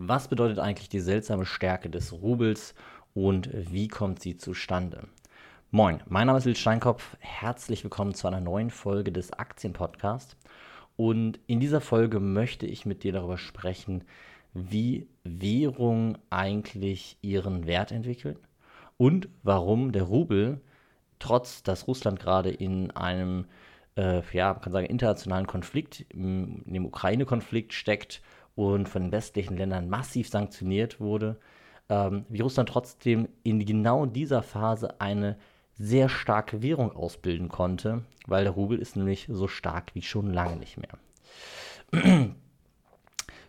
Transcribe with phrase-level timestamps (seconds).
[0.00, 2.76] Was bedeutet eigentlich die seltsame Stärke des Rubels
[3.14, 5.08] und wie kommt sie zustande?
[5.72, 7.16] Moin, mein Name ist Lil Steinkopf.
[7.18, 10.36] Herzlich willkommen zu einer neuen Folge des Aktienpodcasts.
[10.94, 14.04] Und in dieser Folge möchte ich mit dir darüber sprechen,
[14.54, 18.38] wie Währungen eigentlich ihren Wert entwickeln
[18.98, 20.60] und warum der Rubel,
[21.18, 23.46] trotz dass Russland gerade in einem
[23.96, 28.22] äh, ja, man kann sagen, internationalen Konflikt, in dem Ukraine-Konflikt steckt
[28.58, 31.36] und von den westlichen Ländern massiv sanktioniert wurde,
[31.88, 35.36] ähm, wie Russland trotzdem in genau dieser Phase eine
[35.74, 40.56] sehr starke Währung ausbilden konnte, weil der Rubel ist nämlich so stark wie schon lange
[40.56, 40.98] nicht mehr.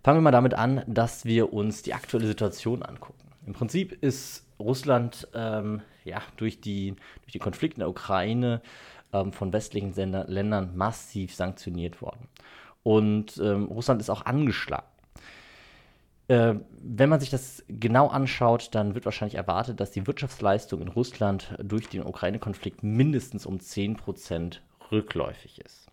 [0.03, 3.31] Fangen wir mal damit an, dass wir uns die aktuelle Situation angucken.
[3.47, 8.61] Im Prinzip ist Russland ähm, ja, durch, die, durch den Konflikt in der Ukraine
[9.11, 12.27] ähm, von westlichen Ländern massiv sanktioniert worden.
[12.83, 14.85] Und ähm, Russland ist auch angeschlagen.
[16.29, 20.87] Äh, wenn man sich das genau anschaut, dann wird wahrscheinlich erwartet, dass die Wirtschaftsleistung in
[20.87, 24.59] Russland durch den Ukraine-Konflikt mindestens um 10%
[24.91, 25.87] rückläufig ist.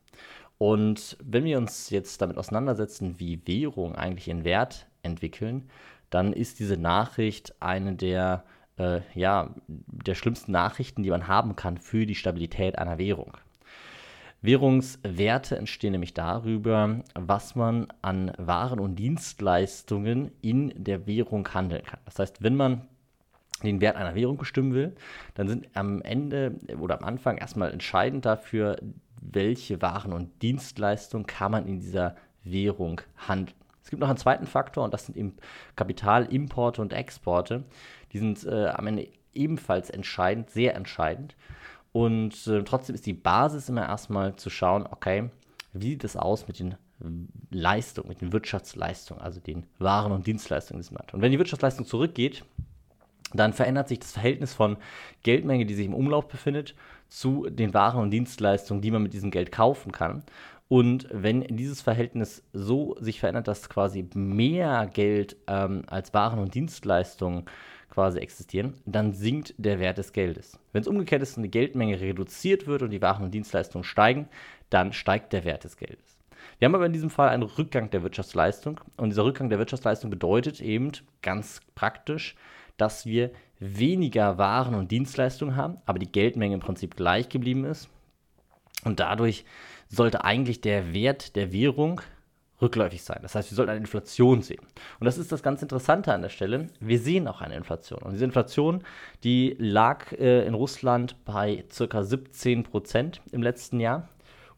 [0.58, 5.70] Und wenn wir uns jetzt damit auseinandersetzen, wie Währungen eigentlich ihren Wert entwickeln,
[6.10, 8.44] dann ist diese Nachricht eine der,
[8.76, 13.38] äh, ja, der schlimmsten Nachrichten, die man haben kann für die Stabilität einer Währung.
[14.46, 22.00] Währungswerte entstehen nämlich darüber, was man an Waren und Dienstleistungen in der Währung handeln kann.
[22.04, 22.88] Das heißt, wenn man
[23.62, 24.94] den Wert einer Währung bestimmen will,
[25.34, 28.76] dann sind am Ende oder am Anfang erstmal entscheidend dafür,
[29.20, 33.56] welche Waren und Dienstleistungen kann man in dieser Währung handeln.
[33.82, 35.36] Es gibt noch einen zweiten Faktor und das sind eben
[35.76, 37.64] Kapitalimporte und Exporte.
[38.12, 41.36] Die sind äh, am Ende ebenfalls entscheidend, sehr entscheidend.
[41.96, 45.30] Und äh, trotzdem ist die Basis immer erstmal zu schauen, okay,
[45.72, 46.74] wie sieht es aus mit den
[47.50, 51.14] Leistungen, mit den Wirtschaftsleistungen, also den Waren und Dienstleistungen des Marktes.
[51.14, 52.44] Und wenn die Wirtschaftsleistung zurückgeht,
[53.32, 54.76] dann verändert sich das Verhältnis von
[55.22, 56.74] Geldmenge, die sich im Umlauf befindet,
[57.08, 60.22] zu den Waren und Dienstleistungen, die man mit diesem Geld kaufen kann.
[60.68, 66.54] Und wenn dieses Verhältnis so sich verändert, dass quasi mehr Geld ähm, als Waren und
[66.54, 67.46] Dienstleistungen
[67.96, 70.58] quasi existieren, dann sinkt der Wert des Geldes.
[70.72, 74.28] Wenn es umgekehrt ist und die Geldmenge reduziert wird und die Waren und Dienstleistungen steigen,
[74.68, 76.18] dann steigt der Wert des Geldes.
[76.58, 80.10] Wir haben aber in diesem Fall einen Rückgang der Wirtschaftsleistung und dieser Rückgang der Wirtschaftsleistung
[80.10, 80.92] bedeutet eben
[81.22, 82.36] ganz praktisch,
[82.76, 83.30] dass wir
[83.60, 87.88] weniger Waren und Dienstleistungen haben, aber die Geldmenge im Prinzip gleich geblieben ist.
[88.84, 89.46] Und dadurch
[89.88, 92.02] sollte eigentlich der Wert der Währung
[92.60, 93.18] rückläufig sein.
[93.22, 94.64] Das heißt, wir sollten eine Inflation sehen.
[94.98, 96.68] Und das ist das ganz Interessante an der Stelle.
[96.80, 98.02] Wir sehen auch eine Inflation.
[98.02, 98.82] Und diese Inflation,
[99.24, 102.02] die lag äh, in Russland bei ca.
[102.02, 104.08] 17 Prozent im letzten Jahr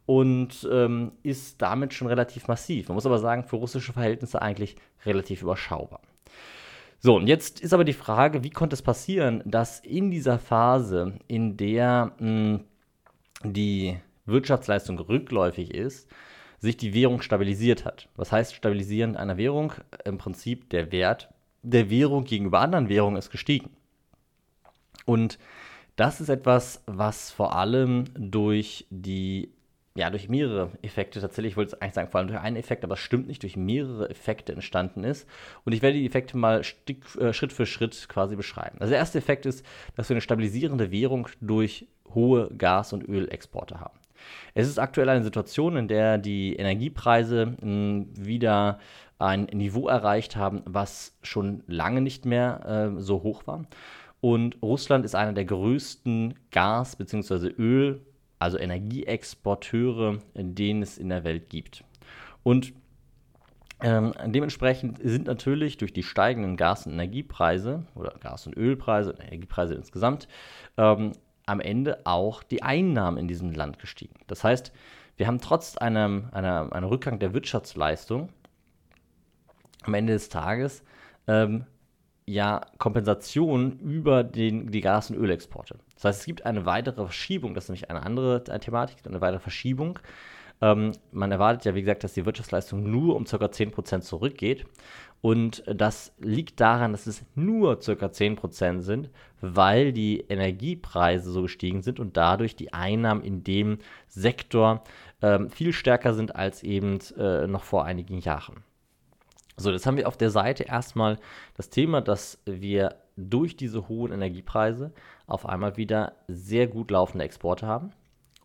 [0.07, 2.89] und ähm, ist damit schon relativ massiv.
[2.89, 6.01] Man muss aber sagen, für russische Verhältnisse eigentlich relativ überschaubar.
[7.01, 11.15] So, und jetzt ist aber die Frage, wie konnte es passieren, dass in dieser Phase,
[11.29, 12.61] in der mh,
[13.45, 16.09] die Wirtschaftsleistung rückläufig ist,
[16.59, 18.09] sich die Währung stabilisiert hat.
[18.17, 19.73] Was heißt stabilisieren einer Währung?
[20.05, 21.29] Im Prinzip der Wert
[21.63, 23.71] der Währung gegenüber anderen Währungen ist gestiegen.
[25.05, 25.39] Und
[25.97, 29.51] das ist etwas, was vor allem durch die,
[29.97, 32.95] ja, durch mehrere Effekte tatsächlich, ich wollte eigentlich sagen, vor allem durch einen Effekt, aber
[32.95, 35.27] es stimmt nicht, durch mehrere Effekte entstanden ist.
[35.65, 38.77] Und ich werde die Effekte mal Stück, äh, Schritt für Schritt quasi beschreiben.
[38.81, 39.65] Also der erste Effekt ist,
[39.97, 43.99] dass wir eine stabilisierende Währung durch hohe Gas- und Ölexporte haben.
[44.55, 48.79] Es ist aktuell eine Situation, in der die Energiepreise hm, wieder
[49.19, 53.67] ein Niveau erreicht haben, was schon lange nicht mehr äh, so hoch war.
[54.21, 57.49] Und Russland ist einer der größten Gas- bzw.
[57.59, 58.01] Öl-,
[58.39, 61.85] also Energieexporteure, den es in der Welt gibt.
[62.43, 62.73] Und
[63.81, 69.75] ähm, dementsprechend sind natürlich durch die steigenden Gas- und Energiepreise oder Gas- und Ölpreise, Energiepreise
[69.75, 70.27] insgesamt,
[70.77, 71.13] ähm,
[71.49, 74.15] am Ende auch die Einnahmen in diesem Land gestiegen.
[74.27, 74.73] Das heißt,
[75.17, 78.29] wir haben trotz einem, einer, einem Rückgang der Wirtschaftsleistung
[79.83, 80.83] am Ende des Tages
[81.27, 81.65] ähm,
[82.27, 85.79] ja Kompensation über den, die Gas- und Ölexporte.
[85.95, 89.41] Das heißt, es gibt eine weitere Verschiebung, das ist nämlich eine andere Thematik, eine weitere
[89.41, 89.99] Verschiebung.
[90.61, 93.37] Ähm, man erwartet ja, wie gesagt, dass die Wirtschaftsleistung nur um ca.
[93.37, 94.67] 10% zurückgeht.
[95.21, 97.93] Und das liegt daran, dass es nur ca.
[98.07, 99.11] 10% sind,
[99.41, 104.85] weil die Energiepreise so gestiegen sind und dadurch die Einnahmen in dem Sektor
[105.21, 108.63] ähm, viel stärker sind als eben äh, noch vor einigen Jahren.
[109.57, 111.19] So, jetzt haben wir auf der Seite erstmal
[111.57, 114.93] das Thema, dass wir durch diese hohen Energiepreise
[115.27, 117.91] auf einmal wieder sehr gut laufende Exporte haben.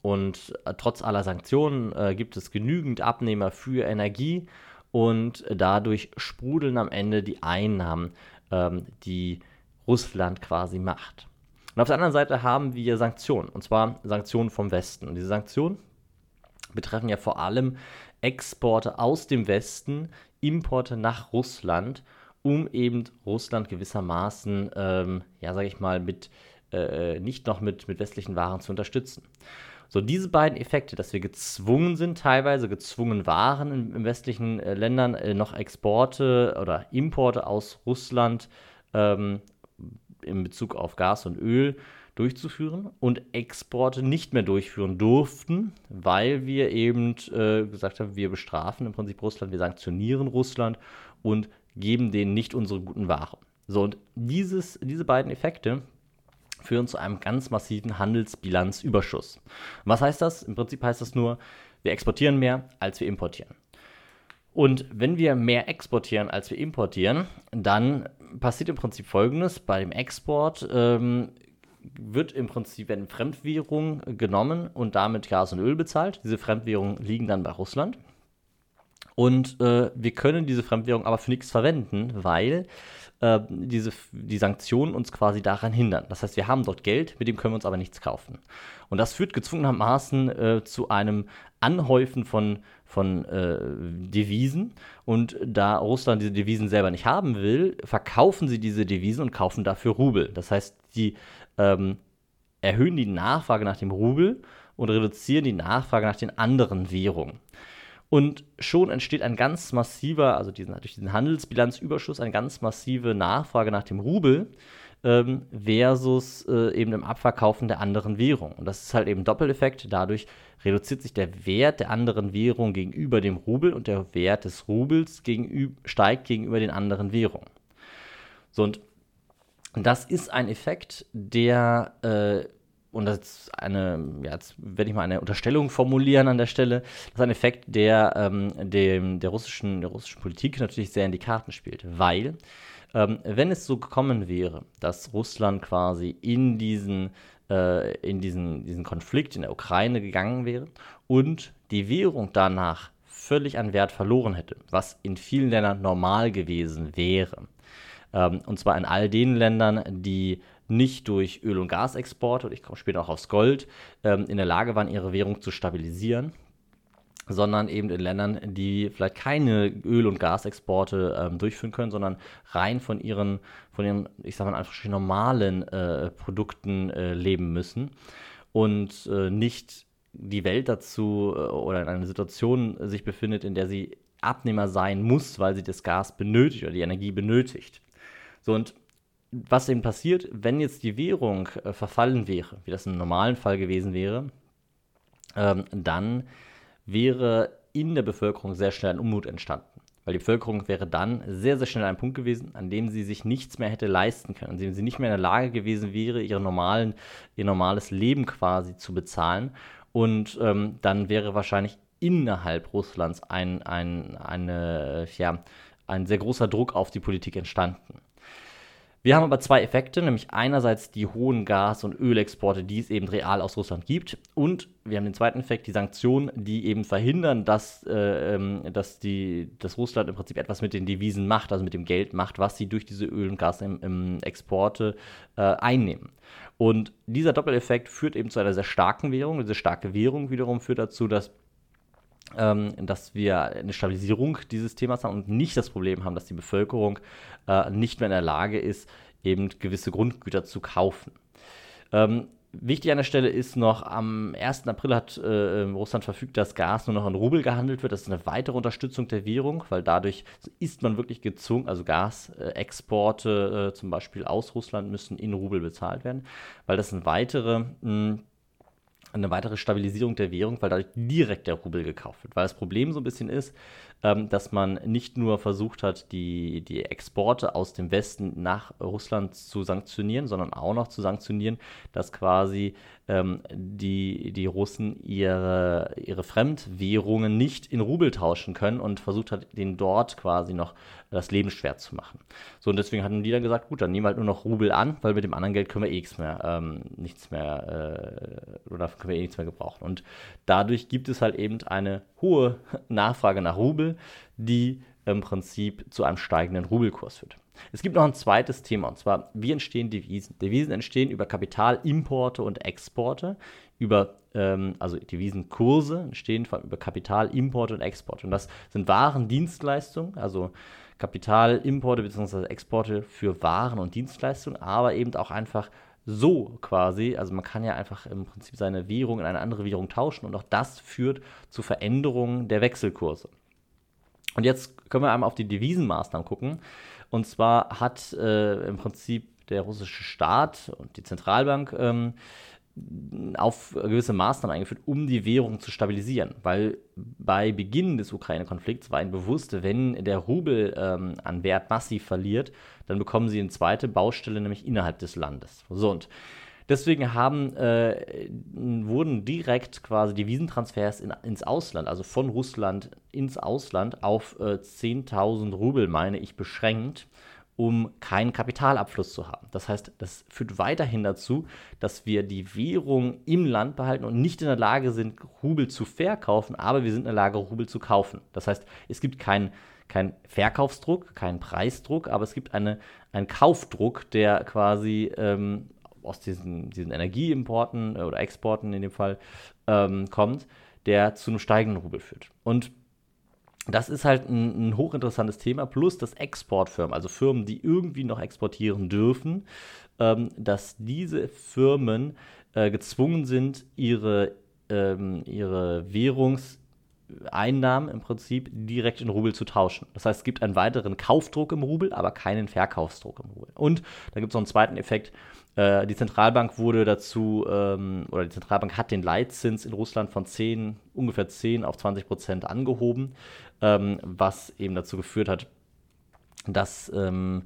[0.02, 4.48] Und äh, trotz aller Sanktionen äh, gibt es genügend Abnehmer für Energie
[4.94, 8.14] und dadurch sprudeln am Ende die Einnahmen,
[8.52, 9.40] ähm, die
[9.88, 11.28] Russland quasi macht.
[11.76, 15.08] Und auf der anderen Seite haben wir Sanktionen, und zwar Sanktionen vom Westen.
[15.08, 15.80] Und diese Sanktionen
[16.76, 17.78] betreffen ja vor allem
[18.22, 20.10] Exporte aus dem Westen,
[20.42, 22.04] Importe nach Russland,
[22.44, 26.30] um eben Russland gewissermaßen, ähm, ja, sage ich mal, mit,
[26.72, 29.24] äh, nicht noch mit, mit westlichen Waren zu unterstützen.
[29.94, 34.74] So, diese beiden Effekte, dass wir gezwungen sind, teilweise gezwungen waren in, in westlichen äh,
[34.74, 38.50] Ländern äh, noch Exporte oder Importe aus Russland
[38.96, 39.42] ähm,
[40.24, 41.76] in Bezug auf Gas und Öl
[42.16, 48.88] durchzuführen und Exporte nicht mehr durchführen durften, weil wir eben äh, gesagt haben, wir bestrafen
[48.88, 50.80] im Prinzip Russland, wir sanktionieren Russland
[51.22, 53.38] und geben denen nicht unsere guten Waren.
[53.68, 55.84] So, und dieses, diese beiden Effekte
[56.64, 59.40] führen zu einem ganz massiven Handelsbilanzüberschuss.
[59.86, 60.44] Was heißt das?
[60.44, 61.38] Im Prinzip heißt das nur,
[61.84, 63.56] wir exportieren mehr, als wir importieren.
[64.54, 68.08] Und wenn wir mehr exportieren, als wir importieren, dann
[68.40, 69.60] passiert im Prinzip Folgendes.
[69.60, 71.30] Bei dem Export ähm,
[72.00, 76.22] wird im Prinzip eine Fremdwährung genommen und damit Gas und Öl bezahlt.
[76.24, 77.98] Diese Fremdwährungen liegen dann bei Russland.
[79.16, 82.68] Und äh, wir können diese Fremdwährung aber für nichts verwenden, weil
[83.24, 86.06] äh, diese, die Sanktionen uns quasi daran hindern.
[86.10, 88.40] Das heißt, wir haben dort Geld, mit dem können wir uns aber nichts kaufen.
[88.90, 91.26] Und das führt gezwungenermaßen äh, zu einem
[91.62, 93.60] Anhäufen von, von äh,
[94.10, 94.74] Devisen.
[95.06, 99.64] Und da Russland diese Devisen selber nicht haben will, verkaufen sie diese Devisen und kaufen
[99.64, 100.28] dafür Rubel.
[100.34, 101.16] Das heißt, die
[101.58, 101.98] ähm,
[102.60, 104.42] erhöhen die Nachfrage nach dem Rubel
[104.76, 107.40] und reduzieren die Nachfrage nach den anderen Währungen.
[108.14, 113.72] Und schon entsteht ein ganz massiver, also diesen, durch diesen Handelsbilanzüberschuss, eine ganz massive Nachfrage
[113.72, 114.52] nach dem Rubel
[115.04, 118.52] ähm, versus äh, eben dem Abverkaufen der anderen Währung.
[118.52, 119.92] Und das ist halt eben Doppeleffekt.
[119.92, 120.28] Dadurch
[120.64, 125.24] reduziert sich der Wert der anderen Währung gegenüber dem Rubel und der Wert des Rubels
[125.24, 127.50] gegenüber, steigt gegenüber den anderen Währungen.
[128.52, 128.80] So, und
[129.74, 132.48] das ist ein Effekt, der äh,
[132.94, 136.82] und das ist eine, ja, jetzt werde ich mal eine Unterstellung formulieren an der Stelle,
[136.82, 141.12] das ist ein Effekt, der ähm, dem, der, russischen, der russischen Politik natürlich sehr in
[141.12, 142.36] die Karten spielt, weil
[142.94, 147.10] ähm, wenn es so gekommen wäre, dass Russland quasi in diesen,
[147.50, 150.68] äh, in diesen, diesen Konflikt in der Ukraine gegangen wäre
[151.08, 156.96] und die Währung danach völlig an Wert verloren hätte, was in vielen Ländern normal gewesen
[156.96, 157.48] wäre,
[158.14, 162.64] ähm, und zwar in all den Ländern, die nicht durch Öl- und Gasexporte, und ich
[162.64, 163.68] komme später auch aufs Gold,
[164.04, 166.34] ähm, in der Lage waren, ihre Währung zu stabilisieren,
[167.28, 172.18] sondern eben in Ländern, die vielleicht keine Öl- und Gasexporte ähm, durchführen können, sondern
[172.52, 173.40] rein von ihren,
[173.72, 177.92] von ihren, ich sage mal einfach normalen äh, Produkten äh, leben müssen
[178.52, 183.68] und äh, nicht die Welt dazu äh, oder in einer Situation sich befindet, in der
[183.68, 187.82] sie Abnehmer sein muss, weil sie das Gas benötigt oder die Energie benötigt.
[188.42, 188.74] So, und
[189.50, 193.58] was eben passiert, wenn jetzt die Währung äh, verfallen wäre, wie das im normalen Fall
[193.58, 194.28] gewesen wäre,
[195.36, 196.24] ähm, dann
[196.86, 199.66] wäre in der Bevölkerung sehr schnell ein Unmut entstanden.
[200.06, 203.24] Weil die Bevölkerung wäre dann sehr, sehr schnell einem Punkt gewesen, an dem sie sich
[203.24, 206.22] nichts mehr hätte leisten können, an dem sie nicht mehr in der Lage gewesen wäre,
[206.22, 206.94] ihre normalen,
[207.36, 209.52] ihr normales Leben quasi zu bezahlen.
[209.94, 215.44] Und ähm, dann wäre wahrscheinlich innerhalb Russlands ein, ein, eine, ja,
[215.88, 218.03] ein sehr großer Druck auf die Politik entstanden.
[219.06, 223.10] Wir haben aber zwei Effekte, nämlich einerseits die hohen Gas- und Ölexporte, die es eben
[223.10, 227.44] real aus Russland gibt, und wir haben den zweiten Effekt, die Sanktionen, die eben verhindern,
[227.44, 231.66] dass, äh, ähm, dass, die, dass Russland im Prinzip etwas mit den Devisen macht, also
[231.66, 234.96] mit dem Geld macht, was sie durch diese Öl- und Gasexporte
[235.36, 236.14] äh, einnehmen.
[236.58, 239.40] Und dieser Doppeleffekt führt eben zu einer sehr starken Währung.
[239.40, 241.32] Diese starke Währung wiederum führt dazu, dass
[242.38, 246.34] ähm, dass wir eine Stabilisierung dieses Themas haben und nicht das Problem haben, dass die
[246.34, 247.00] Bevölkerung
[247.48, 248.90] äh, nicht mehr in der Lage ist,
[249.24, 251.12] eben gewisse Grundgüter zu kaufen.
[251.92, 254.68] Ähm, Wichtig an der Stelle ist noch, am 1.
[254.68, 257.92] April hat äh, Russland verfügt, dass Gas nur noch in Rubel gehandelt wird.
[257.92, 260.24] Das ist eine weitere Unterstützung der Währung, weil dadurch
[260.60, 266.04] ist man wirklich gezwungen, also Gasexporte äh, zum Beispiel aus Russland müssen in Rubel bezahlt
[266.04, 266.28] werden,
[266.68, 268.20] weil das eine weitere mh,
[269.14, 272.36] eine weitere Stabilisierung der Währung, weil dadurch direkt der Rubel gekauft wird.
[272.36, 273.56] Weil das Problem so ein bisschen ist,
[274.04, 279.34] ähm, dass man nicht nur versucht hat, die, die Exporte aus dem Westen nach Russland
[279.36, 281.58] zu sanktionieren, sondern auch noch zu sanktionieren,
[281.94, 282.76] dass quasi
[283.08, 289.48] ähm, die, die Russen ihre, ihre Fremdwährungen nicht in Rubel tauschen können und versucht hat,
[289.54, 290.74] den dort quasi noch
[291.10, 292.20] das Leben schwer zu machen.
[292.60, 294.72] So, und deswegen hatten die dann gesagt, gut, dann nehmen wir halt nur noch Rubel
[294.72, 298.74] an, weil mit dem anderen Geld können wir eh nichts mehr, ähm, nichts mehr, äh,
[298.74, 299.84] oder können wir eh nichts mehr gebrauchen.
[299.84, 300.04] Und
[300.46, 302.58] dadurch gibt es halt eben eine hohe
[302.90, 303.93] Nachfrage nach Rubel,
[304.38, 307.38] die im Prinzip zu einem steigenden Rubelkurs führt.
[307.72, 310.38] Es gibt noch ein zweites Thema, und zwar, wie entstehen Devisen?
[310.40, 313.38] Devisen entstehen über Kapitalimporte und Exporte,
[313.78, 318.26] über, ähm, also Devisenkurse entstehen vor allem über Kapitalimporte und Exporte.
[318.26, 320.52] Und das sind Waren, Dienstleistungen, also
[320.98, 322.46] Kapitalimporte bzw.
[322.46, 325.70] Exporte für Waren und Dienstleistungen, aber eben auch einfach
[326.06, 327.16] so quasi.
[327.18, 330.36] Also man kann ja einfach im Prinzip seine Währung in eine andere Währung tauschen und
[330.36, 333.30] auch das führt zu Veränderungen der Wechselkurse.
[334.36, 336.60] Und jetzt können wir einmal auf die Devisenmaßnahmen gucken.
[337.10, 342.14] Und zwar hat äh, im Prinzip der russische Staat und die Zentralbank ähm,
[343.38, 346.34] auf gewisse Maßnahmen eingeführt, um die Währung zu stabilisieren.
[346.42, 352.04] Weil bei Beginn des Ukraine-Konflikts war ihnen bewusst, wenn der Rubel ähm, an Wert massiv
[352.06, 352.52] verliert,
[352.88, 355.64] dann bekommen sie eine zweite Baustelle, nämlich innerhalb des Landes.
[355.70, 356.10] So und
[356.70, 364.04] deswegen haben, äh, wurden direkt quasi Devisentransfers in, ins Ausland, also von Russland ins Ausland,
[364.04, 367.08] auf äh, 10.000 Rubel, meine ich, beschränkt
[367.56, 369.48] um keinen Kapitalabfluss zu haben.
[369.52, 371.46] Das heißt, das führt weiterhin dazu,
[371.80, 375.86] dass wir die Währung im Land behalten und nicht in der Lage sind, Rubel zu
[375.86, 378.22] verkaufen, aber wir sind in der Lage, Rubel zu kaufen.
[378.32, 379.52] Das heißt, es gibt keinen
[379.88, 382.80] kein Verkaufsdruck, keinen Preisdruck, aber es gibt eine,
[383.12, 385.70] einen Kaufdruck, der quasi ähm,
[386.04, 389.18] aus diesen, diesen Energieimporten äh, oder Exporten in dem Fall
[389.68, 390.48] ähm, kommt,
[390.86, 392.30] der zu einem steigenden Rubel führt.
[392.44, 392.72] Und
[393.68, 398.20] das ist halt ein, ein, hochinteressantes Thema, plus dass Exportfirmen, also Firmen, die irgendwie noch
[398.20, 399.46] exportieren dürfen,
[400.00, 402.18] ähm, dass diese Firmen
[402.54, 404.36] äh, gezwungen sind, ihre,
[404.70, 409.88] ähm, ihre Währungseinnahmen im Prinzip direkt in Rubel zu tauschen.
[409.94, 413.52] Das heißt, es gibt einen weiteren Kaufdruck im Rubel, aber keinen Verkaufsdruck im Rubel.
[413.56, 413.82] Und
[414.14, 415.14] da gibt es noch einen zweiten Effekt,
[415.56, 420.26] äh, die Zentralbank wurde dazu, ähm, oder die Zentralbank hat den Leitzins in Russland von
[420.26, 423.14] 10, ungefähr 10 auf 20 Prozent angehoben,
[423.62, 425.48] ähm, was eben dazu geführt hat,
[426.48, 427.44] dass ähm,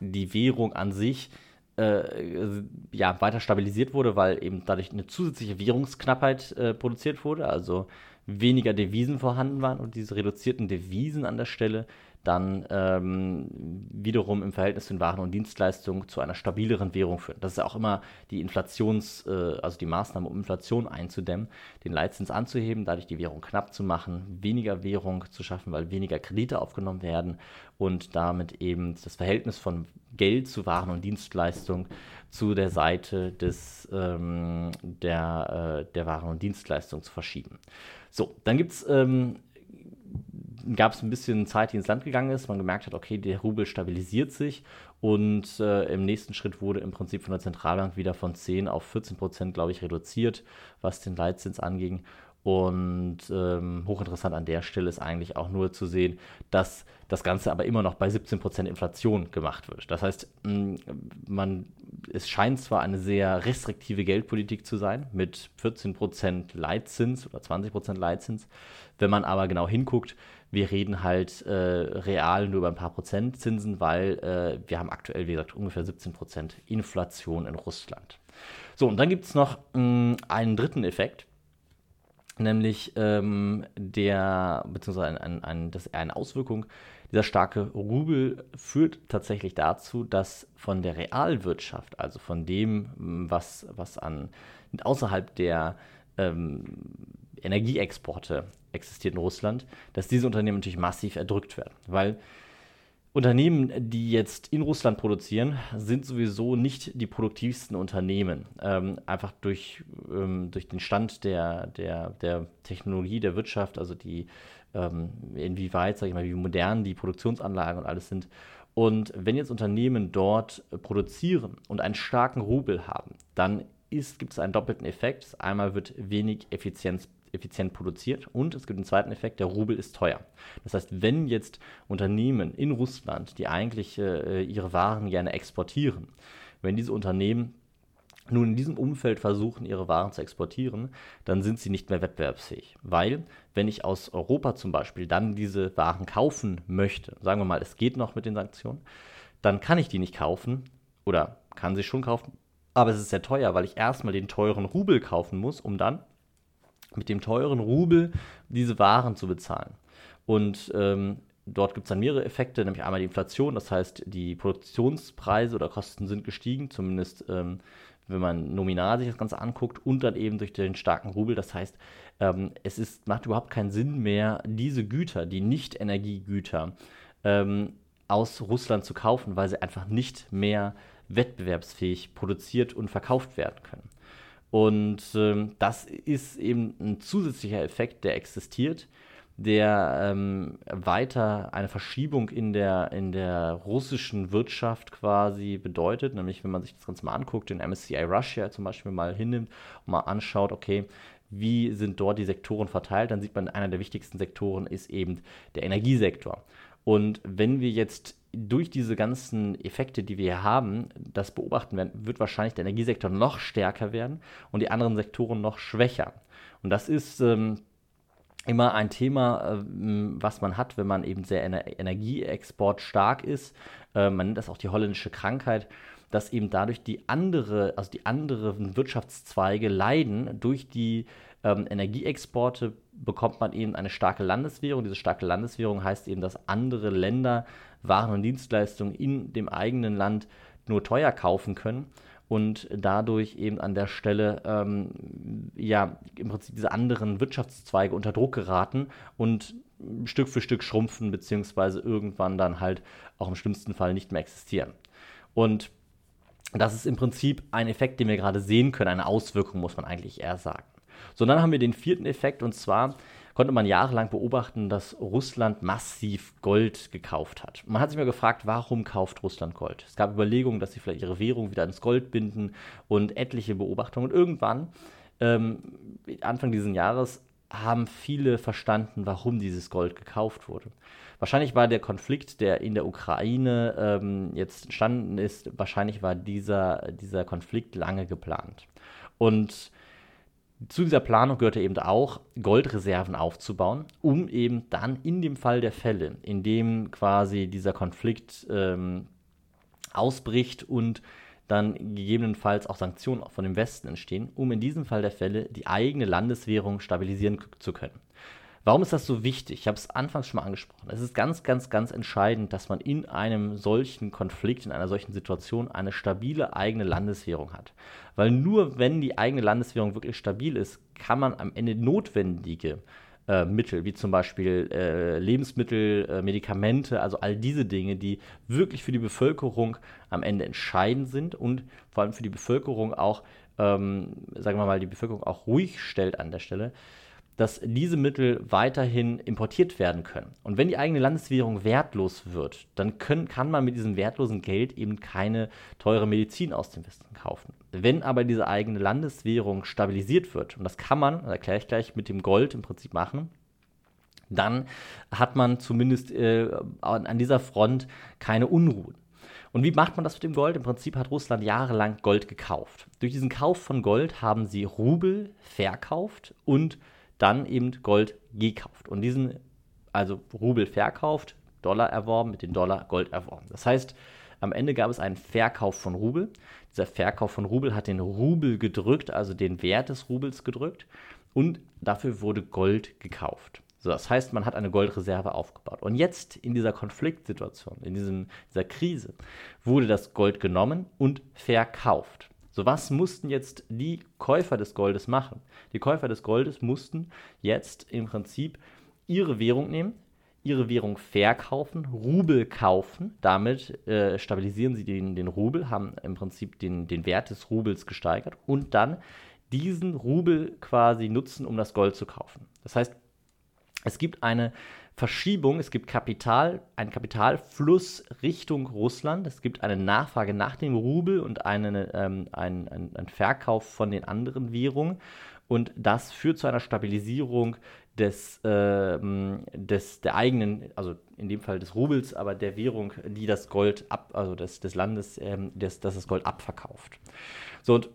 [0.00, 1.30] die Währung an sich
[1.76, 2.62] äh,
[2.92, 7.86] ja, weiter stabilisiert wurde, weil eben dadurch eine zusätzliche Währungsknappheit äh, produziert wurde, also
[8.26, 11.86] weniger Devisen vorhanden waren und diese reduzierten Devisen an der Stelle
[12.28, 13.46] dann ähm,
[13.90, 17.38] wiederum im Verhältnis zu den Waren und Dienstleistungen zu einer stabileren Währung führen.
[17.40, 21.48] Das ist ja auch immer die Inflations-, äh, also die Maßnahme, um Inflation einzudämmen,
[21.84, 26.18] den Leitzins anzuheben, dadurch die Währung knapp zu machen, weniger Währung zu schaffen, weil weniger
[26.18, 27.38] Kredite aufgenommen werden
[27.78, 31.86] und damit eben das Verhältnis von Geld zu Waren und Dienstleistungen
[32.28, 37.58] zu der Seite des, ähm, der, äh, der Waren und Dienstleistungen zu verschieben.
[38.10, 39.36] So, dann gibt es ähm,
[40.74, 42.48] gab es ein bisschen Zeit, die ins Land gegangen ist.
[42.48, 44.62] Man gemerkt hat, okay, der Rubel stabilisiert sich
[45.00, 48.82] und äh, im nächsten Schritt wurde im Prinzip von der Zentralbank wieder von 10 auf
[48.84, 50.44] 14 Prozent, glaube ich, reduziert,
[50.80, 52.04] was den Leitzins anging.
[52.44, 56.18] Und ähm, hochinteressant an der Stelle ist eigentlich auch nur zu sehen,
[56.50, 59.90] dass das Ganze aber immer noch bei 17% Inflation gemacht wird.
[59.90, 60.28] Das heißt,
[61.26, 61.66] man,
[62.12, 68.46] es scheint zwar eine sehr restriktive Geldpolitik zu sein, mit 14% Leitzins oder 20% Leitzins.
[68.98, 70.16] Wenn man aber genau hinguckt,
[70.50, 74.90] wir reden halt äh, real nur über ein paar Prozent Zinsen, weil äh, wir haben
[74.90, 78.18] aktuell, wie gesagt, ungefähr 17% Inflation in Russland.
[78.76, 81.28] So, und dann gibt es noch mh, einen dritten Effekt
[82.40, 86.66] nämlich ähm, der, beziehungsweise ein, ein, ein, das, eine Auswirkung,
[87.10, 93.96] dieser starke Rubel führt tatsächlich dazu, dass von der Realwirtschaft, also von dem, was, was
[93.96, 94.28] an
[94.82, 95.76] außerhalb der
[96.18, 96.64] ähm,
[97.44, 101.74] Energieexporte existiert in Russland, dass diese Unternehmen natürlich massiv erdrückt werden.
[101.86, 102.18] Weil
[103.12, 108.46] Unternehmen, die jetzt in Russland produzieren, sind sowieso nicht die produktivsten Unternehmen.
[108.60, 114.26] Ähm, einfach durch, ähm, durch den Stand der, der, der Technologie, der Wirtschaft, also die,
[114.74, 118.28] ähm, inwieweit, sage ich mal, wie modern die Produktionsanlagen und alles sind.
[118.74, 124.52] Und wenn jetzt Unternehmen dort produzieren und einen starken Rubel haben, dann gibt es einen
[124.52, 125.34] doppelten Effekt.
[125.40, 129.96] Einmal wird wenig Effizienz effizient produziert und es gibt einen zweiten Effekt, der Rubel ist
[129.96, 130.20] teuer.
[130.64, 136.08] Das heißt, wenn jetzt Unternehmen in Russland, die eigentlich äh, ihre Waren gerne exportieren,
[136.62, 137.54] wenn diese Unternehmen
[138.30, 140.90] nun in diesem Umfeld versuchen, ihre Waren zu exportieren,
[141.24, 142.76] dann sind sie nicht mehr wettbewerbsfähig.
[142.82, 147.62] Weil, wenn ich aus Europa zum Beispiel dann diese Waren kaufen möchte, sagen wir mal,
[147.62, 148.82] es geht noch mit den Sanktionen,
[149.42, 150.64] dann kann ich die nicht kaufen
[151.04, 152.32] oder kann sie schon kaufen,
[152.74, 156.00] aber es ist sehr teuer, weil ich erstmal den teuren Rubel kaufen muss, um dann
[156.94, 158.12] mit dem teuren Rubel
[158.48, 159.74] diese Waren zu bezahlen.
[160.26, 164.34] Und ähm, dort gibt es dann mehrere Effekte, nämlich einmal die Inflation, das heißt, die
[164.34, 167.60] Produktionspreise oder Kosten sind gestiegen, zumindest ähm,
[168.08, 171.34] wenn man nominal sich das Ganze anguckt, und dann eben durch den starken Rubel.
[171.34, 171.76] Das heißt,
[172.20, 176.72] ähm, es ist, macht überhaupt keinen Sinn mehr, diese Güter, die Nicht-Energiegüter,
[177.24, 177.74] ähm,
[178.08, 180.74] aus Russland zu kaufen, weil sie einfach nicht mehr
[181.08, 183.88] wettbewerbsfähig produziert und verkauft werden können.
[184.50, 188.88] Und ähm, das ist eben ein zusätzlicher Effekt, der existiert,
[189.36, 196.14] der ähm, weiter eine Verschiebung in der, in der russischen Wirtschaft quasi bedeutet.
[196.14, 199.50] Nämlich, wenn man sich das Ganze mal anguckt, den MSCI Russia zum Beispiel mal hinnimmt
[199.86, 200.86] und mal anschaut, okay,
[201.30, 205.20] wie sind dort die Sektoren verteilt, dann sieht man, einer der wichtigsten Sektoren ist eben
[205.54, 206.42] der Energiesektor.
[206.84, 211.92] Und wenn wir jetzt durch diese ganzen Effekte, die wir hier haben, das beobachten werden,
[211.94, 214.20] wird wahrscheinlich der Energiesektor noch stärker werden
[214.50, 216.12] und die anderen Sektoren noch schwächer.
[216.62, 217.60] Und das ist ähm,
[218.46, 223.54] immer ein Thema, ähm, was man hat, wenn man eben sehr ener Energieexport stark ist.
[223.94, 225.68] Äh, man nennt das auch die holländische Krankheit
[226.10, 231.06] dass eben dadurch die andere, also die anderen Wirtschaftszweige leiden durch die
[231.44, 232.72] ähm, Energieexporte
[233.04, 234.84] bekommt man eben eine starke Landeswährung.
[234.84, 237.46] Diese starke Landeswährung heißt eben, dass andere Länder
[237.82, 240.26] Waren und Dienstleistungen in dem eigenen Land
[240.66, 241.86] nur teuer kaufen können
[242.28, 244.90] und dadurch eben an der Stelle ähm,
[245.54, 249.54] ja im Prinzip diese anderen Wirtschaftszweige unter Druck geraten und
[250.04, 252.82] Stück für Stück schrumpfen, beziehungsweise irgendwann dann halt
[253.18, 254.72] auch im schlimmsten Fall nicht mehr existieren.
[255.34, 255.70] Und
[256.52, 259.86] das ist im Prinzip ein Effekt, den wir gerade sehen können, eine Auswirkung, muss man
[259.86, 260.64] eigentlich eher sagen.
[261.14, 262.96] So, dann haben wir den vierten Effekt und zwar
[263.38, 267.62] konnte man jahrelang beobachten, dass Russland massiv Gold gekauft hat.
[267.66, 269.84] Man hat sich mal gefragt, warum kauft Russland Gold?
[269.86, 272.56] Es gab Überlegungen, dass sie vielleicht ihre Währung wieder ins Gold binden
[272.88, 274.10] und etliche Beobachtungen.
[274.10, 274.70] Und irgendwann,
[275.20, 275.58] ähm,
[276.20, 280.72] Anfang dieses Jahres, haben viele verstanden, warum dieses Gold gekauft wurde.
[281.20, 286.90] Wahrscheinlich war der Konflikt, der in der Ukraine ähm, jetzt entstanden ist, wahrscheinlich war dieser,
[286.92, 288.66] dieser Konflikt lange geplant.
[289.16, 289.70] Und
[290.68, 295.72] zu dieser Planung gehörte eben auch, Goldreserven aufzubauen, um eben dann in dem Fall der
[295.72, 299.06] Fälle, in dem quasi dieser Konflikt ähm,
[299.92, 301.02] ausbricht und
[301.46, 305.66] dann gegebenenfalls auch Sanktionen von dem Westen entstehen, um in diesem Fall der Fälle die
[305.66, 307.98] eigene Landeswährung stabilisieren zu können.
[308.64, 309.60] Warum ist das so wichtig?
[309.60, 310.88] Ich habe es anfangs schon mal angesprochen.
[310.90, 315.12] Es ist ganz, ganz, ganz entscheidend, dass man in einem solchen Konflikt, in einer solchen
[315.12, 317.72] Situation eine stabile eigene Landeswährung hat.
[318.16, 322.78] Weil nur wenn die eigene Landeswährung wirklich stabil ist, kann man am Ende notwendige
[323.28, 328.18] äh, Mittel, wie zum Beispiel äh, Lebensmittel, äh, Medikamente, also all diese Dinge, die
[328.48, 329.76] wirklich für die Bevölkerung
[330.08, 333.22] am Ende entscheidend sind und vor allem für die Bevölkerung auch,
[333.58, 336.72] ähm, sagen wir mal, die Bevölkerung auch ruhig stellt an der Stelle,
[337.38, 340.34] dass diese Mittel weiterhin importiert werden können.
[340.42, 344.76] Und wenn die eigene Landeswährung wertlos wird, dann können, kann man mit diesem wertlosen Geld
[344.76, 345.48] eben keine
[345.78, 347.54] teure Medizin aus dem Westen kaufen.
[347.70, 351.94] Wenn aber diese eigene Landeswährung stabilisiert wird, und das kann man, das erkläre ich gleich,
[351.94, 353.30] mit dem Gold im Prinzip machen,
[354.30, 354.66] dann
[355.12, 357.86] hat man zumindest äh, an dieser Front
[358.18, 358.96] keine Unruhen.
[359.52, 360.56] Und wie macht man das mit dem Gold?
[360.56, 362.88] Im Prinzip hat Russland jahrelang Gold gekauft.
[362.98, 366.78] Durch diesen Kauf von Gold haben sie Rubel verkauft und
[367.18, 369.38] dann eben Gold gekauft und diesen,
[369.92, 373.46] also Rubel verkauft, Dollar erworben, mit den Dollar Gold erworben.
[373.50, 373.94] Das heißt,
[374.40, 376.30] am Ende gab es einen Verkauf von Rubel.
[376.70, 380.86] Dieser Verkauf von Rubel hat den Rubel gedrückt, also den Wert des Rubels gedrückt
[381.34, 383.62] und dafür wurde Gold gekauft.
[383.80, 385.82] So, das heißt, man hat eine Goldreserve aufgebaut.
[385.82, 389.14] Und jetzt in dieser Konfliktsituation, in diesem, dieser Krise,
[389.64, 392.28] wurde das Gold genommen und verkauft.
[392.58, 395.40] So, was mussten jetzt die Käufer des Goldes machen?
[395.72, 397.08] Die Käufer des Goldes mussten
[397.40, 398.58] jetzt im Prinzip
[399.06, 399.92] ihre Währung nehmen,
[400.42, 403.16] ihre Währung verkaufen, Rubel kaufen.
[403.20, 407.86] Damit äh, stabilisieren sie den, den Rubel, haben im Prinzip den, den Wert des Rubels
[407.86, 408.96] gesteigert und dann
[409.52, 412.44] diesen Rubel quasi nutzen, um das Gold zu kaufen.
[412.64, 412.92] Das heißt,
[413.84, 414.52] es gibt eine
[414.98, 421.20] Verschiebung, es gibt Kapital, einen Kapitalfluss Richtung Russland, es gibt eine Nachfrage nach dem Rubel
[421.20, 424.98] und einen, ähm, einen, einen, einen Verkauf von den anderen Währungen.
[425.46, 427.56] Und das führt zu einer Stabilisierung
[427.96, 428.98] des, äh,
[429.54, 433.86] des, der eigenen, also in dem Fall des Rubels, aber der Währung, die das Gold
[433.88, 436.98] ab, also des, des Landes, ähm, des, das das Gold abverkauft.
[437.62, 437.88] So, und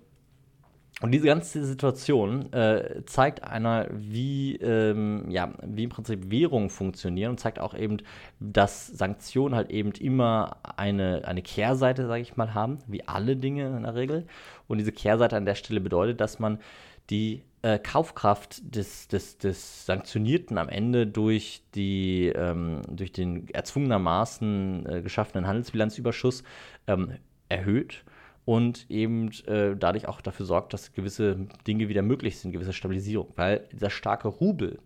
[1.04, 7.32] und diese ganze Situation äh, zeigt einer, wie, ähm, ja, wie im Prinzip Währungen funktionieren
[7.32, 7.98] und zeigt auch eben,
[8.40, 13.76] dass Sanktionen halt eben immer eine, eine Kehrseite, sage ich mal, haben, wie alle Dinge
[13.76, 14.28] in der Regel.
[14.70, 16.60] Und diese Kehrseite an der Stelle bedeutet, dass man
[17.10, 24.86] die äh, Kaufkraft des, des, des Sanktionierten am Ende durch, die, ähm, durch den erzwungenermaßen
[24.86, 26.46] äh, geschaffenen Handelsbilanzüberschuss
[26.88, 27.12] ähm,
[27.50, 28.06] erhöht
[28.46, 33.32] und eben äh, dadurch auch dafür sorgt, dass gewisse Dinge wieder möglich sind, gewisse Stabilisierung.
[33.36, 34.80] Weil dieser starke Rubel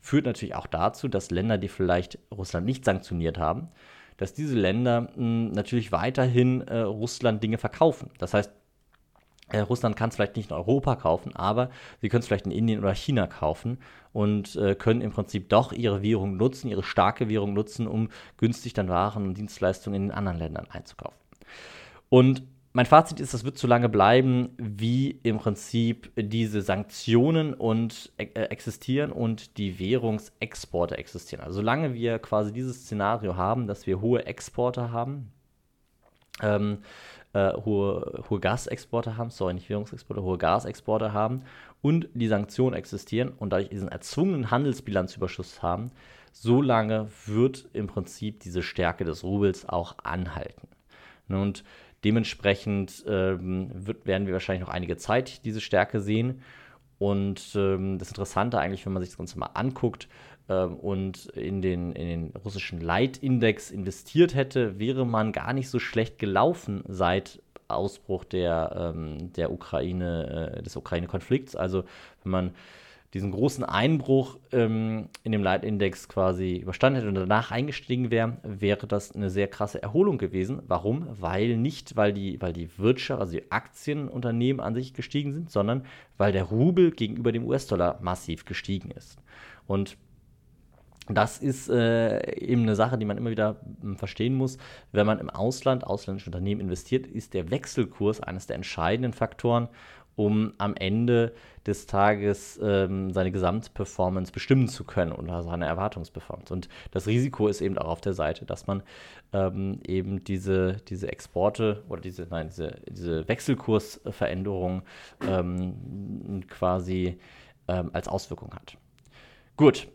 [0.00, 3.68] führt natürlich auch dazu, dass Länder, die vielleicht Russland nicht sanktioniert haben,
[4.16, 8.10] dass diese Länder mh, natürlich weiterhin äh, Russland Dinge verkaufen.
[8.18, 8.52] Das heißt,
[9.52, 11.70] äh, Russland kann es vielleicht nicht in Europa kaufen, aber
[12.00, 13.78] sie können es vielleicht in Indien oder China kaufen
[14.12, 18.72] und äh, können im Prinzip doch ihre Währung nutzen, ihre starke Währung nutzen, um günstig
[18.72, 21.18] dann Waren und Dienstleistungen in den anderen Ländern einzukaufen.
[22.08, 22.42] Und
[22.74, 28.24] mein Fazit ist, das wird so lange bleiben, wie im Prinzip diese Sanktionen und äh,
[28.44, 31.44] existieren und die Währungsexporte existieren.
[31.44, 35.30] Also solange wir quasi dieses Szenario haben, dass wir hohe Exporte haben,
[36.40, 36.78] ähm,
[37.34, 41.42] äh, hohe, hohe Gasexporte haben, sorry, nicht Währungsexporte, hohe Gasexporte haben
[41.82, 45.90] und die Sanktionen existieren und dadurch diesen erzwungenen Handelsbilanzüberschuss haben,
[46.32, 50.68] solange wird im Prinzip diese Stärke des Rubels auch anhalten.
[51.28, 51.64] Und
[52.04, 56.42] dementsprechend ähm, wird, werden wir wahrscheinlich noch einige Zeit diese Stärke sehen.
[56.98, 60.08] Und ähm, das Interessante eigentlich, wenn man sich das Ganze mal anguckt,
[60.48, 65.78] ähm, und in den, in den russischen Leitindex investiert hätte, wäre man gar nicht so
[65.78, 71.56] schlecht gelaufen seit Ausbruch der, ähm, der Ukraine, äh, des Ukraine-Konflikts.
[71.56, 71.84] Also
[72.22, 72.50] wenn man
[73.14, 78.86] diesen großen Einbruch ähm, in dem Leitindex quasi überstanden hätte und danach eingestiegen wäre, wäre
[78.86, 80.62] das eine sehr krasse Erholung gewesen.
[80.66, 81.06] Warum?
[81.20, 85.84] Weil nicht, weil die, weil die Wirtschaft, also die Aktienunternehmen an sich gestiegen sind, sondern
[86.16, 89.18] weil der Rubel gegenüber dem US-Dollar massiv gestiegen ist.
[89.66, 89.98] Und
[91.08, 94.56] das ist äh, eben eine Sache, die man immer wieder hm, verstehen muss.
[94.92, 99.68] Wenn man im Ausland, ausländische Unternehmen investiert, ist der Wechselkurs eines der entscheidenden Faktoren,
[100.16, 101.32] um am Ende
[101.66, 106.52] des Tages ähm, seine Gesamtperformance bestimmen zu können oder seine Erwartungsperformance.
[106.52, 108.82] Und das Risiko ist eben auch auf der Seite, dass man
[109.32, 114.82] ähm, eben diese, diese Exporte oder diese, nein, diese, diese Wechselkursveränderung
[115.26, 117.18] ähm, quasi
[117.68, 118.76] ähm, als Auswirkung hat.
[119.56, 119.88] Gut,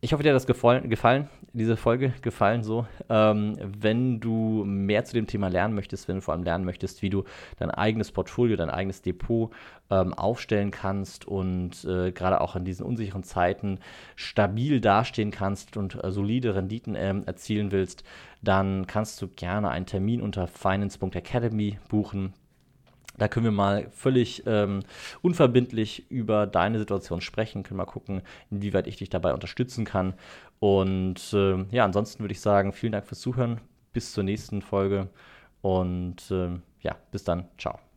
[0.00, 2.86] ich hoffe, dir hat das gefallen, gefallen diese Folge gefallen so.
[3.08, 7.02] Ähm, wenn du mehr zu dem Thema lernen möchtest, wenn du vor allem lernen möchtest,
[7.02, 7.24] wie du
[7.58, 9.50] dein eigenes Portfolio, dein eigenes Depot
[9.90, 13.78] ähm, aufstellen kannst und äh, gerade auch in diesen unsicheren Zeiten
[14.16, 18.04] stabil dastehen kannst und äh, solide Renditen ähm, erzielen willst,
[18.42, 22.34] dann kannst du gerne einen Termin unter finance.academy buchen.
[23.18, 24.80] Da können wir mal völlig ähm,
[25.22, 30.14] unverbindlich über deine Situation sprechen, können mal gucken, inwieweit ich dich dabei unterstützen kann.
[30.60, 33.60] Und äh, ja, ansonsten würde ich sagen, vielen Dank fürs Zuhören.
[33.92, 35.08] Bis zur nächsten Folge
[35.62, 36.50] und äh,
[36.82, 37.48] ja, bis dann.
[37.58, 37.87] Ciao.